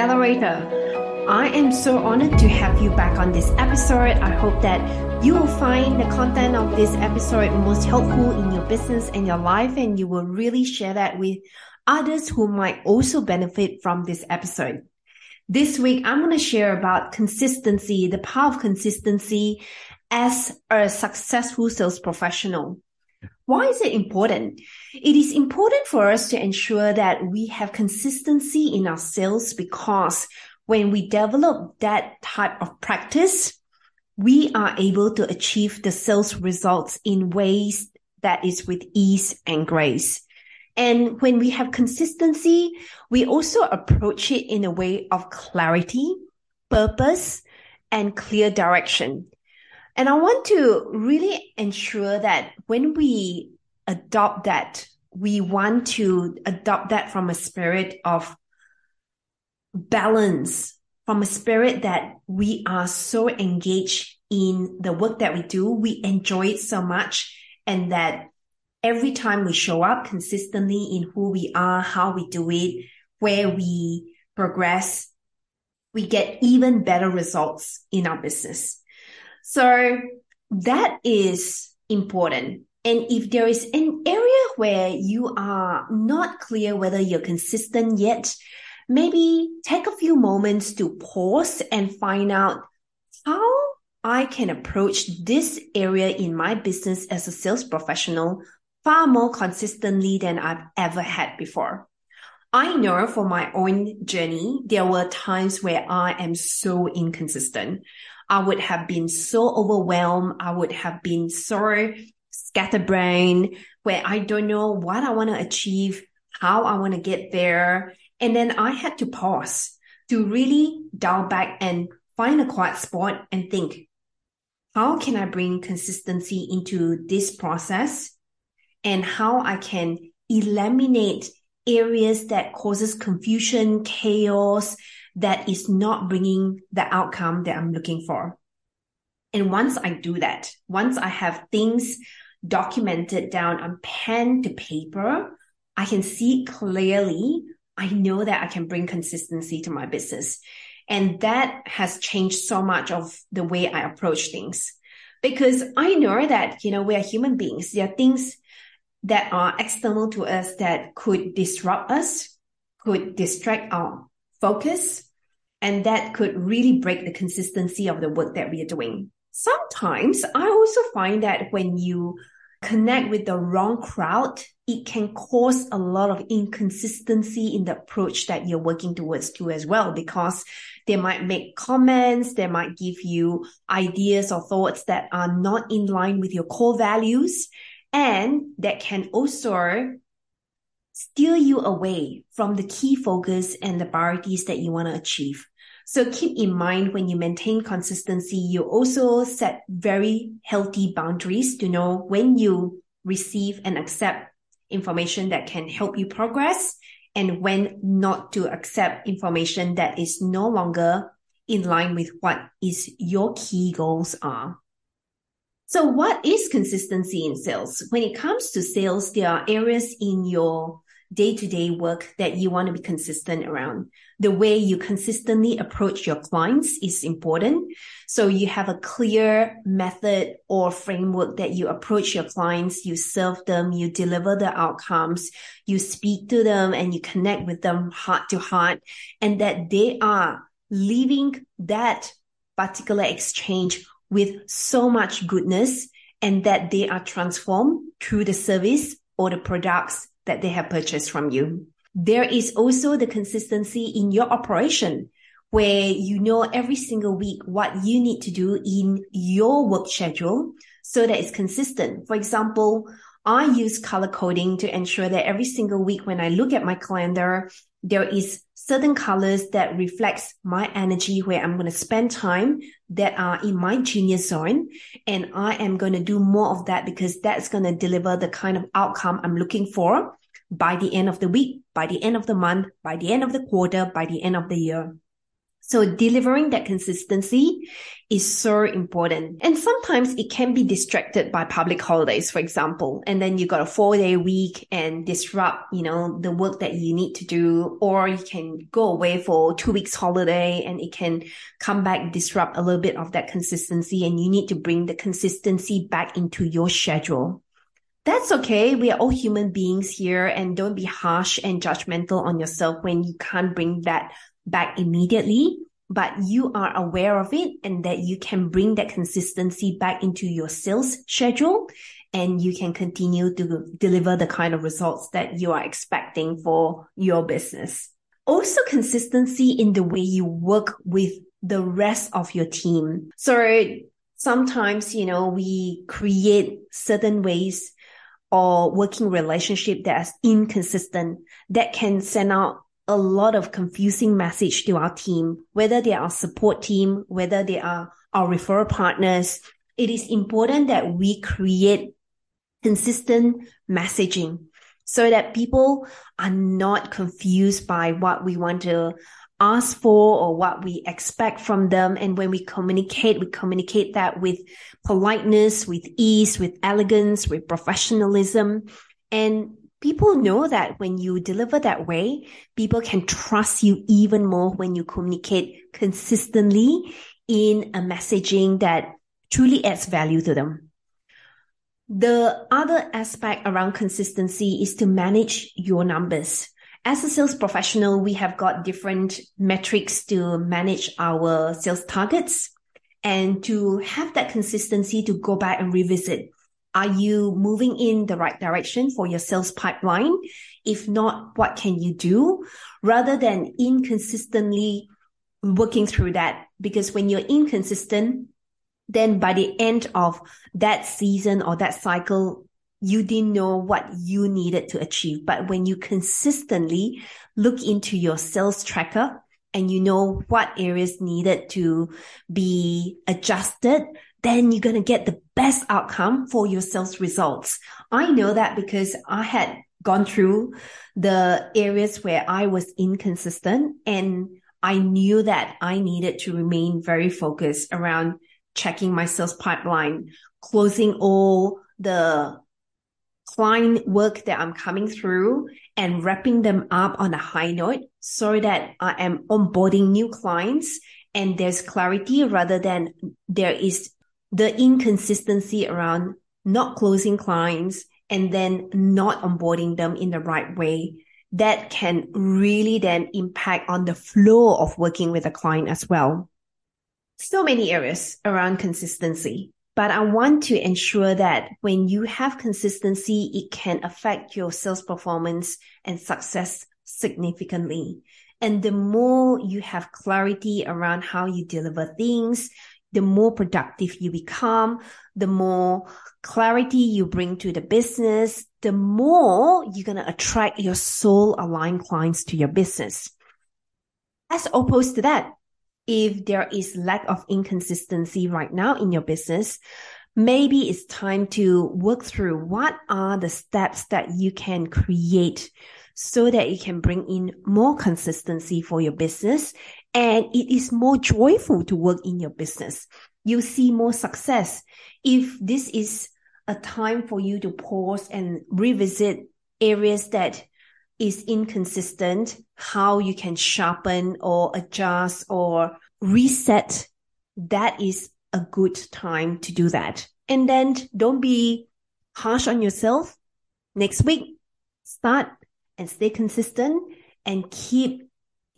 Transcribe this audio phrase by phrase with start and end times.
[0.00, 1.26] Accelerator.
[1.28, 4.16] I am so honored to have you back on this episode.
[4.16, 4.80] I hope that
[5.22, 9.36] you will find the content of this episode most helpful in your business and your
[9.36, 11.36] life, and you will really share that with
[11.86, 14.86] others who might also benefit from this episode.
[15.50, 19.62] This week, I'm going to share about consistency, the power of consistency
[20.10, 22.78] as a successful sales professional.
[23.46, 24.60] Why is it important?
[24.94, 30.28] It is important for us to ensure that we have consistency in our sales because
[30.66, 33.58] when we develop that type of practice,
[34.16, 37.90] we are able to achieve the sales results in ways
[38.22, 40.20] that is with ease and grace.
[40.76, 42.72] And when we have consistency,
[43.10, 46.14] we also approach it in a way of clarity,
[46.68, 47.42] purpose,
[47.90, 49.26] and clear direction.
[50.00, 53.50] And I want to really ensure that when we
[53.86, 58.34] adopt that, we want to adopt that from a spirit of
[59.74, 65.70] balance, from a spirit that we are so engaged in the work that we do.
[65.70, 68.28] We enjoy it so much and that
[68.82, 72.86] every time we show up consistently in who we are, how we do it,
[73.18, 75.12] where we progress,
[75.92, 78.79] we get even better results in our business.
[79.42, 80.00] So
[80.50, 82.62] that is important.
[82.84, 88.34] And if there is an area where you are not clear whether you're consistent yet,
[88.88, 92.62] maybe take a few moments to pause and find out
[93.26, 93.42] how
[94.02, 98.42] I can approach this area in my business as a sales professional
[98.82, 101.86] far more consistently than I've ever had before.
[102.52, 107.82] I know for my own journey, there were times where I am so inconsistent.
[108.30, 110.34] I would have been so overwhelmed.
[110.40, 111.92] I would have been so
[112.30, 117.32] scatterbrained where I don't know what I want to achieve, how I want to get
[117.32, 117.94] there.
[118.20, 119.76] And then I had to pause
[120.10, 123.88] to really dial back and find a quiet spot and think,
[124.74, 128.16] how can I bring consistency into this process
[128.84, 129.98] and how I can
[130.28, 131.30] eliminate
[131.66, 134.76] areas that causes confusion, chaos,
[135.16, 138.38] that is not bringing the outcome that I'm looking for.
[139.32, 141.98] And once I do that, once I have things
[142.46, 145.36] documented down on pen to paper,
[145.76, 147.42] I can see clearly.
[147.76, 150.40] I know that I can bring consistency to my business.
[150.88, 154.72] And that has changed so much of the way I approach things
[155.22, 157.72] because I know that, you know, we are human beings.
[157.72, 158.36] There are things
[159.04, 162.36] that are external to us that could disrupt us,
[162.80, 164.06] could distract our
[164.40, 165.02] focus,
[165.60, 169.10] and that could really break the consistency of the work that we are doing.
[169.32, 172.18] Sometimes I also find that when you
[172.62, 178.26] connect with the wrong crowd, it can cause a lot of inconsistency in the approach
[178.26, 180.44] that you're working towards too as well, because
[180.86, 185.86] they might make comments, they might give you ideas or thoughts that are not in
[185.86, 187.48] line with your core values.
[187.92, 189.94] And that can also
[191.00, 195.46] steer you away from the key focus and the priorities that you want to achieve.
[195.86, 201.70] So keep in mind when you maintain consistency, you also set very healthy boundaries to
[201.70, 204.30] know when you receive and accept
[204.68, 206.76] information that can help you progress
[207.14, 211.10] and when not to accept information that is no longer
[211.48, 214.58] in line with what is your key goals are.
[215.64, 217.82] So what is consistency in sales?
[217.88, 222.36] When it comes to sales, there are areas in your day to day work that
[222.36, 223.90] you want to be consistent around.
[224.20, 227.74] The way you consistently approach your clients is important.
[228.06, 233.44] So you have a clear method or framework that you approach your clients, you serve
[233.44, 235.30] them, you deliver the outcomes,
[235.66, 238.80] you speak to them and you connect with them heart to heart
[239.20, 242.12] and that they are leaving that
[242.56, 245.88] particular exchange with so much goodness
[246.22, 251.10] and that they are transformed through the service or the products that they have purchased
[251.10, 251.66] from you.
[251.94, 255.10] There is also the consistency in your operation
[255.50, 260.52] where you know every single week what you need to do in your work schedule
[260.82, 262.06] so that it's consistent.
[262.06, 262.88] For example,
[263.24, 266.76] I use color coding to ensure that every single week when I look at my
[266.76, 267.50] calendar,
[267.82, 272.60] there is certain colors that reflects my energy where I'm going to spend time
[272.90, 274.68] that are in my genius zone.
[275.06, 278.28] And I am going to do more of that because that's going to deliver the
[278.28, 280.16] kind of outcome I'm looking for
[280.50, 283.22] by the end of the week, by the end of the month, by the end
[283.22, 284.94] of the quarter, by the end of the year.
[285.70, 287.70] So delivering that consistency
[288.10, 289.38] is so important.
[289.40, 293.04] And sometimes it can be distracted by public holidays, for example.
[293.06, 296.74] And then you got a four day week and disrupt, you know, the work that
[296.74, 300.90] you need to do, or you can go away for two weeks holiday and it
[300.90, 301.22] can
[301.60, 304.04] come back, disrupt a little bit of that consistency.
[304.04, 307.44] And you need to bring the consistency back into your schedule.
[308.04, 308.74] That's okay.
[308.74, 313.04] We are all human beings here and don't be harsh and judgmental on yourself when
[313.04, 314.12] you can't bring that
[314.46, 315.58] back immediately,
[315.88, 320.26] but you are aware of it and that you can bring that consistency back into
[320.26, 321.68] your sales schedule
[322.12, 326.88] and you can continue to deliver the kind of results that you are expecting for
[326.96, 327.90] your business.
[328.26, 333.10] Also consistency in the way you work with the rest of your team.
[333.16, 333.64] So
[334.16, 337.72] sometimes, you know, we create certain ways
[338.30, 344.76] or working relationship that's inconsistent that can send out a lot of confusing message to
[344.76, 349.40] our team, whether they are support team, whether they are our referral partners.
[349.76, 351.94] It is important that we create
[352.62, 354.46] consistent messaging
[354.84, 355.86] so that people
[356.18, 358.94] are not confused by what we want to
[359.38, 361.96] ask for or what we expect from them.
[361.98, 364.38] And when we communicate, we communicate that with
[364.84, 368.64] politeness, with ease, with elegance, with professionalism.
[369.10, 374.50] And people know that when you deliver that way, people can trust you even more
[374.50, 376.94] when you communicate consistently
[377.28, 378.92] in a messaging that
[379.30, 380.70] truly adds value to them.
[381.88, 386.48] The other aspect around consistency is to manage your numbers.
[386.84, 392.50] As a sales professional, we have got different metrics to manage our sales targets
[393.02, 396.30] and to have that consistency to go back and revisit
[396.74, 400.14] are you moving in the right direction for your sales pipeline?
[400.64, 402.44] If not, what can you do
[402.82, 404.88] rather than inconsistently
[405.42, 406.46] working through that?
[406.60, 408.28] Because when you're inconsistent,
[408.88, 410.20] then by the end of
[410.54, 412.46] that season or that cycle,
[412.80, 415.26] you didn't know what you needed to achieve.
[415.26, 417.02] But when you consistently
[417.36, 421.90] look into your sales tracker and you know what areas needed to
[422.32, 423.82] be adjusted,
[424.22, 427.58] then you're going to get the best outcome for your sales results.
[427.90, 430.54] I know that because I had gone through
[430.96, 434.28] the areas where I was inconsistent and
[434.62, 438.14] I knew that I needed to remain very focused around
[438.54, 440.10] checking my sales pipeline,
[440.42, 442.38] closing all the
[443.26, 448.38] client work that I'm coming through and wrapping them up on a high note so
[448.38, 450.80] that I am onboarding new clients
[451.14, 452.92] and there's clarity rather than
[453.28, 453.92] there is
[454.32, 461.04] the inconsistency around not closing clients and then not onboarding them in the right way
[461.32, 466.28] that can really then impact on the flow of working with a client as well.
[467.18, 473.30] So many areas around consistency, but I want to ensure that when you have consistency,
[473.34, 478.00] it can affect your sales performance and success significantly.
[478.40, 482.50] And the more you have clarity around how you deliver things,
[482.92, 484.80] the more productive you become,
[485.16, 485.88] the more
[486.22, 491.80] clarity you bring to the business, the more you're going to attract your soul aligned
[491.80, 493.10] clients to your business.
[494.30, 495.32] As opposed to that,
[495.86, 499.58] if there is lack of inconsistency right now in your business,
[500.14, 505.50] maybe it's time to work through what are the steps that you can create
[505.94, 509.52] so that you can bring in more consistency for your business
[509.94, 512.86] and it is more joyful to work in your business.
[513.24, 514.62] You see more success.
[515.04, 516.08] If this is
[516.46, 519.20] a time for you to pause and revisit
[519.60, 520.44] areas that
[520.98, 526.86] is inconsistent, how you can sharpen or adjust or reset,
[527.36, 530.06] that is a good time to do that.
[530.28, 531.68] And then don't be
[532.14, 533.16] harsh on yourself.
[533.74, 534.36] Next week,
[534.84, 535.28] start
[535.78, 536.94] and stay consistent
[537.24, 538.09] and keep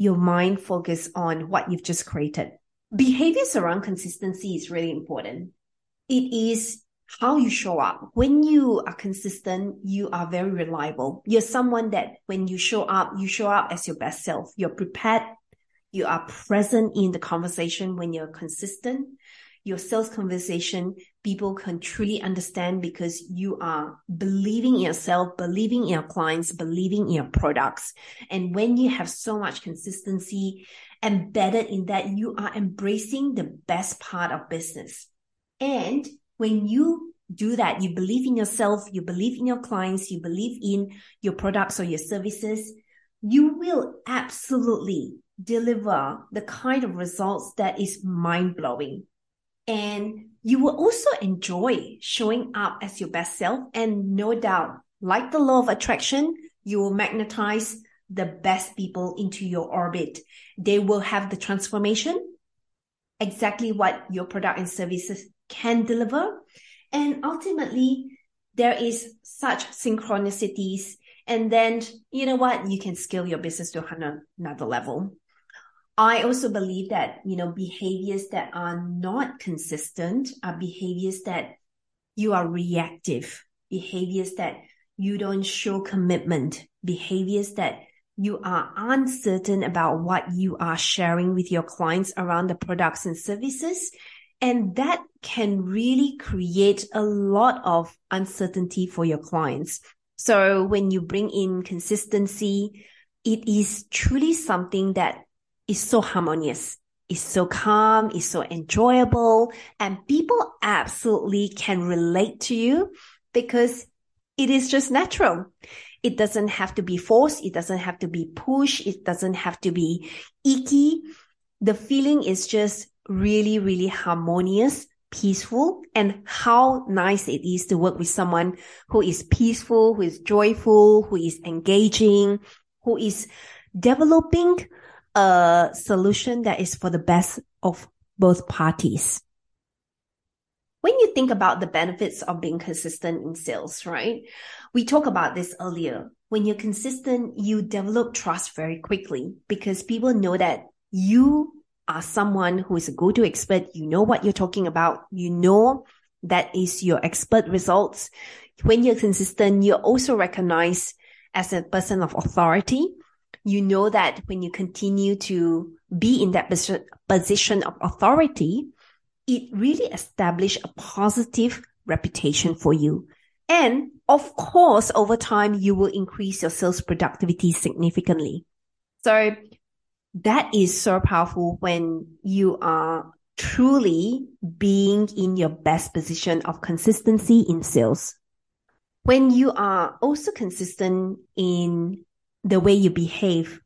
[0.03, 2.51] your mind focus on what you've just created.
[2.95, 5.51] Behaviors around consistency is really important.
[6.09, 6.83] It is
[7.21, 8.11] how you show up.
[8.15, 11.23] When you are consistent, you are very reliable.
[11.25, 14.53] You're someone that when you show up, you show up as your best self.
[14.57, 15.23] You're prepared.
[15.93, 19.07] You are present in the conversation when you're consistent
[19.65, 25.89] your sales conversation, people can truly understand because you are believing in yourself, believing in
[25.89, 27.95] your clients, believing in your products.
[28.31, 30.67] And when you have so much consistency
[31.03, 35.07] embedded in that, you are embracing the best part of business.
[35.61, 36.07] And
[36.39, 40.59] when you do that, you believe in yourself, you believe in your clients, you believe
[40.63, 42.73] in your products or your services,
[43.23, 49.05] you will absolutely deliver the kind of results that is mind blowing.
[49.69, 53.61] And you will also enjoy showing up as your best self.
[53.75, 56.35] And no doubt, like the law of attraction,
[56.65, 57.77] you will magnetize
[58.11, 60.19] the best people into your orbit.
[60.59, 62.19] They will have the transformation,
[63.21, 66.41] exactly what your product and services can deliver.
[66.93, 68.19] And ultimately,
[68.55, 70.95] there is such synchronicities.
[71.27, 72.71] And then, you know what?
[72.71, 73.85] You can scale your business to
[74.39, 75.17] another level.
[75.99, 81.57] I also believe that, you know, behaviors that are not consistent are behaviors that
[82.17, 84.57] you are reactive, behaviors that
[84.97, 87.81] you don't show commitment, behaviors that
[88.17, 93.17] you are uncertain about what you are sharing with your clients around the products and
[93.17, 93.91] services.
[94.41, 99.81] And that can really create a lot of uncertainty for your clients.
[100.17, 102.85] So when you bring in consistency,
[103.25, 105.25] it is truly something that
[105.73, 106.77] is so harmonious.
[107.09, 108.11] It's so calm.
[108.15, 112.93] It's so enjoyable and people absolutely can relate to you
[113.33, 113.87] because
[114.37, 115.47] it is just natural.
[116.03, 117.45] It doesn't have to be forced.
[117.45, 118.87] It doesn't have to be pushed.
[118.87, 120.11] It doesn't have to be
[120.45, 121.03] icky.
[121.61, 127.99] The feeling is just really, really harmonious, peaceful, and how nice it is to work
[127.99, 128.57] with someone
[128.89, 132.41] who is peaceful, who is joyful, who is engaging,
[132.83, 133.29] who is
[133.79, 134.69] developing
[135.15, 137.89] a solution that is for the best of
[138.19, 139.21] both parties.
[140.81, 144.23] When you think about the benefits of being consistent in sales, right?
[144.75, 146.11] We talked about this earlier.
[146.29, 152.59] When you're consistent, you develop trust very quickly because people know that you are someone
[152.59, 153.67] who is a go-to expert.
[153.75, 155.05] You know what you're talking about.
[155.11, 155.85] You know
[156.25, 158.11] that is your expert results.
[158.63, 160.95] When you're consistent, you're also recognized
[161.35, 162.89] as a person of authority
[163.45, 166.49] you know that when you continue to be in that
[167.09, 168.69] position of authority,
[169.27, 173.09] it really establish a positive reputation for you.
[173.49, 178.45] And of course, over time, you will increase your sales productivity significantly.
[179.05, 179.37] So
[180.15, 184.27] that is so powerful when you are truly
[184.59, 188.15] being in your best position of consistency in sales.
[189.05, 192.05] When you are also consistent in
[192.45, 193.61] the way you behave,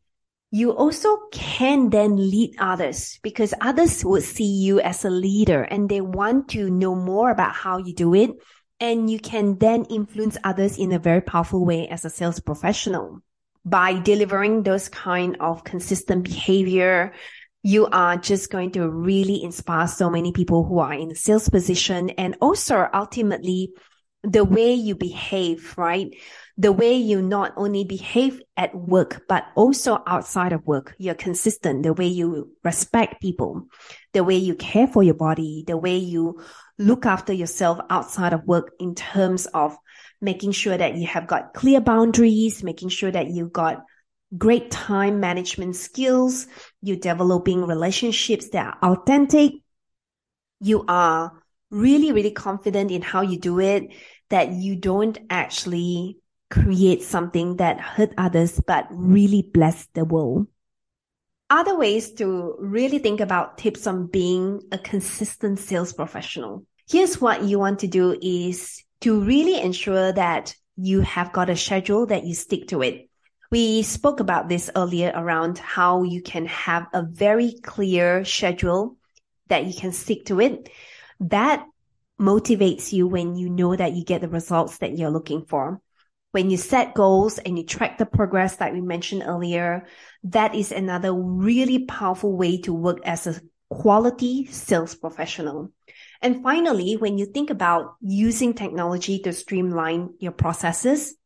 [0.50, 5.88] you also can then lead others because others would see you as a leader and
[5.88, 8.30] they want to know more about how you do it.
[8.78, 13.20] And you can then influence others in a very powerful way as a sales professional.
[13.64, 17.12] By delivering those kind of consistent behavior,
[17.62, 21.48] you are just going to really inspire so many people who are in a sales
[21.48, 23.72] position and also ultimately
[24.22, 26.14] the way you behave, right?
[26.58, 30.94] The way you not only behave at work, but also outside of work.
[30.98, 33.66] You're consistent, the way you respect people,
[34.14, 36.42] the way you care for your body, the way you
[36.78, 39.76] look after yourself outside of work in terms of
[40.20, 43.84] making sure that you have got clear boundaries, making sure that you've got
[44.36, 46.46] great time management skills,
[46.80, 49.52] you're developing relationships that are authentic,
[50.60, 51.32] you are
[51.70, 53.92] really, really confident in how you do it,
[54.30, 56.18] that you don't actually
[56.50, 60.46] create something that hurt others but really bless the world.
[61.48, 66.64] Other ways to really think about tips on being a consistent sales professional.
[66.88, 71.56] Here's what you want to do is to really ensure that you have got a
[71.56, 73.08] schedule that you stick to it.
[73.50, 78.96] We spoke about this earlier around how you can have a very clear schedule
[79.48, 80.68] that you can stick to it.
[81.20, 81.64] That
[82.20, 85.80] motivates you when you know that you get the results that you're looking for
[86.36, 89.86] when you set goals and you track the progress that we mentioned earlier,
[90.22, 93.40] that is another really powerful way to work as a
[93.70, 95.72] quality sales professional.
[96.20, 101.16] And finally, when you think about using technology to streamline your processes,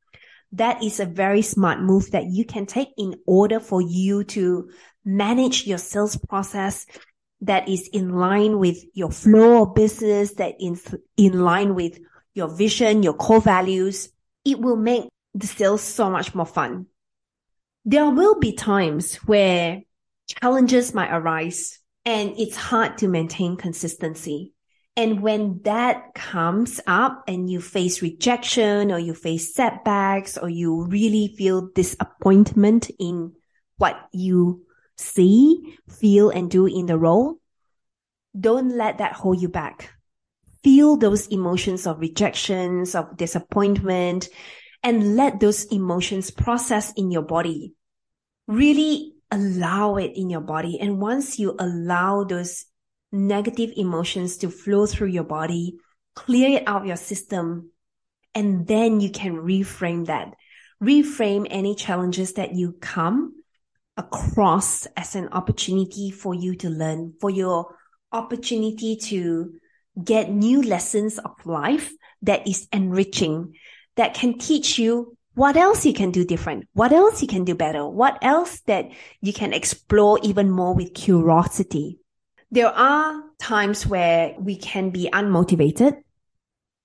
[0.52, 4.70] that is a very smart move that you can take in order for you to
[5.04, 6.86] manage your sales process
[7.40, 11.98] that is in line with your flow of business, that is in line with
[12.32, 14.08] your vision, your core values,
[14.44, 16.86] it will make the sales so much more fun.
[17.84, 19.82] There will be times where
[20.26, 24.54] challenges might arise and it's hard to maintain consistency.
[24.96, 30.84] And when that comes up and you face rejection or you face setbacks or you
[30.84, 33.32] really feel disappointment in
[33.78, 34.66] what you
[34.98, 37.36] see, feel and do in the role,
[38.38, 39.90] don't let that hold you back
[40.62, 44.28] feel those emotions of rejections, of disappointment,
[44.82, 47.74] and let those emotions process in your body.
[48.46, 50.78] Really allow it in your body.
[50.80, 52.66] And once you allow those
[53.12, 55.76] negative emotions to flow through your body,
[56.14, 57.70] clear it out of your system,
[58.34, 60.34] and then you can reframe that.
[60.82, 63.34] Reframe any challenges that you come
[63.96, 67.74] across as an opportunity for you to learn, for your
[68.12, 69.52] opportunity to
[70.04, 71.92] get new lessons of life
[72.22, 73.54] that is enriching,
[73.96, 77.54] that can teach you what else you can do different, what else you can do
[77.54, 78.90] better, what else that
[79.20, 81.98] you can explore even more with curiosity.
[82.50, 86.02] There are times where we can be unmotivated.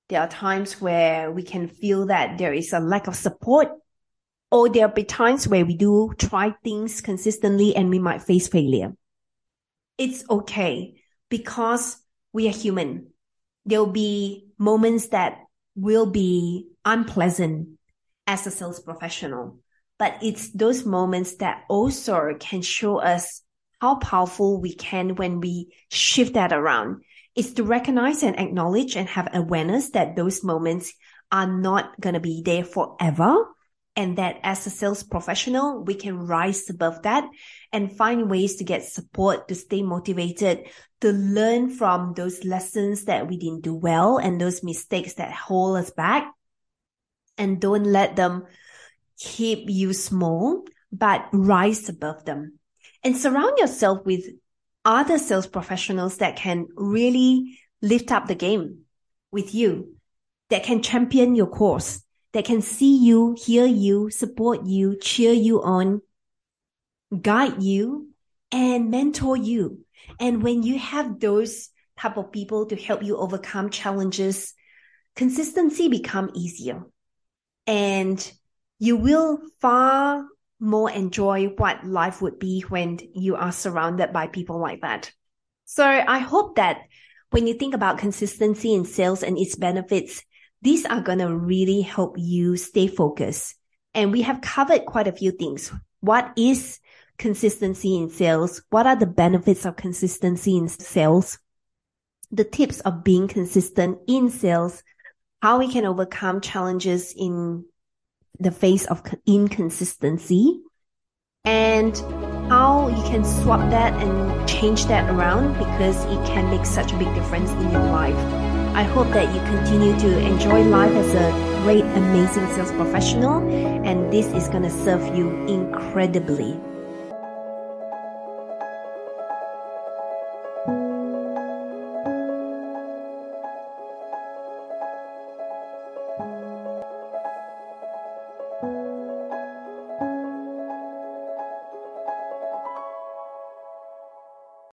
[0.10, 3.70] There are times where we can feel that there is a lack of support
[4.52, 8.94] or there'll be times where we do try things consistently and we might face failure.
[9.98, 11.98] It's okay because
[12.36, 13.08] we are human.
[13.66, 15.40] There'll be moments that
[15.74, 17.70] will be unpleasant
[18.28, 19.60] as a sales professional,
[19.98, 23.42] but it's those moments that also can show us
[23.80, 27.04] how powerful we can when we shift that around.
[27.36, 30.94] It's to recognize and acknowledge and have awareness that those moments
[31.32, 33.46] are not going to be there forever
[33.96, 37.30] and that as a sales professional, we can rise above that
[37.72, 40.68] and find ways to get support, to stay motivated,
[41.02, 45.78] to learn from those lessons that we didn't do well and those mistakes that hold
[45.78, 46.32] us back.
[47.38, 48.46] And don't let them
[49.18, 52.60] keep you small, but rise above them
[53.06, 54.26] and surround yourself with
[54.84, 58.80] other sales professionals that can really lift up the game
[59.32, 59.96] with you,
[60.50, 62.02] that can champion your course,
[62.36, 66.02] that can see you, hear you, support you, cheer you on,
[67.22, 68.10] guide you,
[68.52, 69.86] and mentor you.
[70.20, 74.54] And when you have those type of people to help you overcome challenges,
[75.16, 76.84] consistency become easier.
[77.68, 78.20] And
[78.80, 80.26] you will far
[80.60, 85.10] more enjoy what life would be when you are surrounded by people like that.
[85.64, 86.82] So I hope that
[87.30, 90.22] when you think about consistency in sales and its benefits,
[90.62, 93.56] these are going to really help you stay focused.
[93.94, 95.72] And we have covered quite a few things.
[96.02, 96.80] What is
[97.18, 98.62] consistency in sales?
[98.70, 101.40] What are the benefits of consistency in sales?
[102.32, 104.84] The tips of being consistent in sales,
[105.42, 107.66] how we can overcome challenges in
[108.40, 110.62] the face of inconsistency
[111.46, 111.96] and
[112.50, 116.98] how you can swap that and change that around because it can make such a
[116.98, 118.45] big difference in your life.
[118.76, 121.32] I hope that you continue to enjoy life as a
[121.64, 123.40] great, amazing sales professional,
[123.88, 126.60] and this is going to serve you incredibly.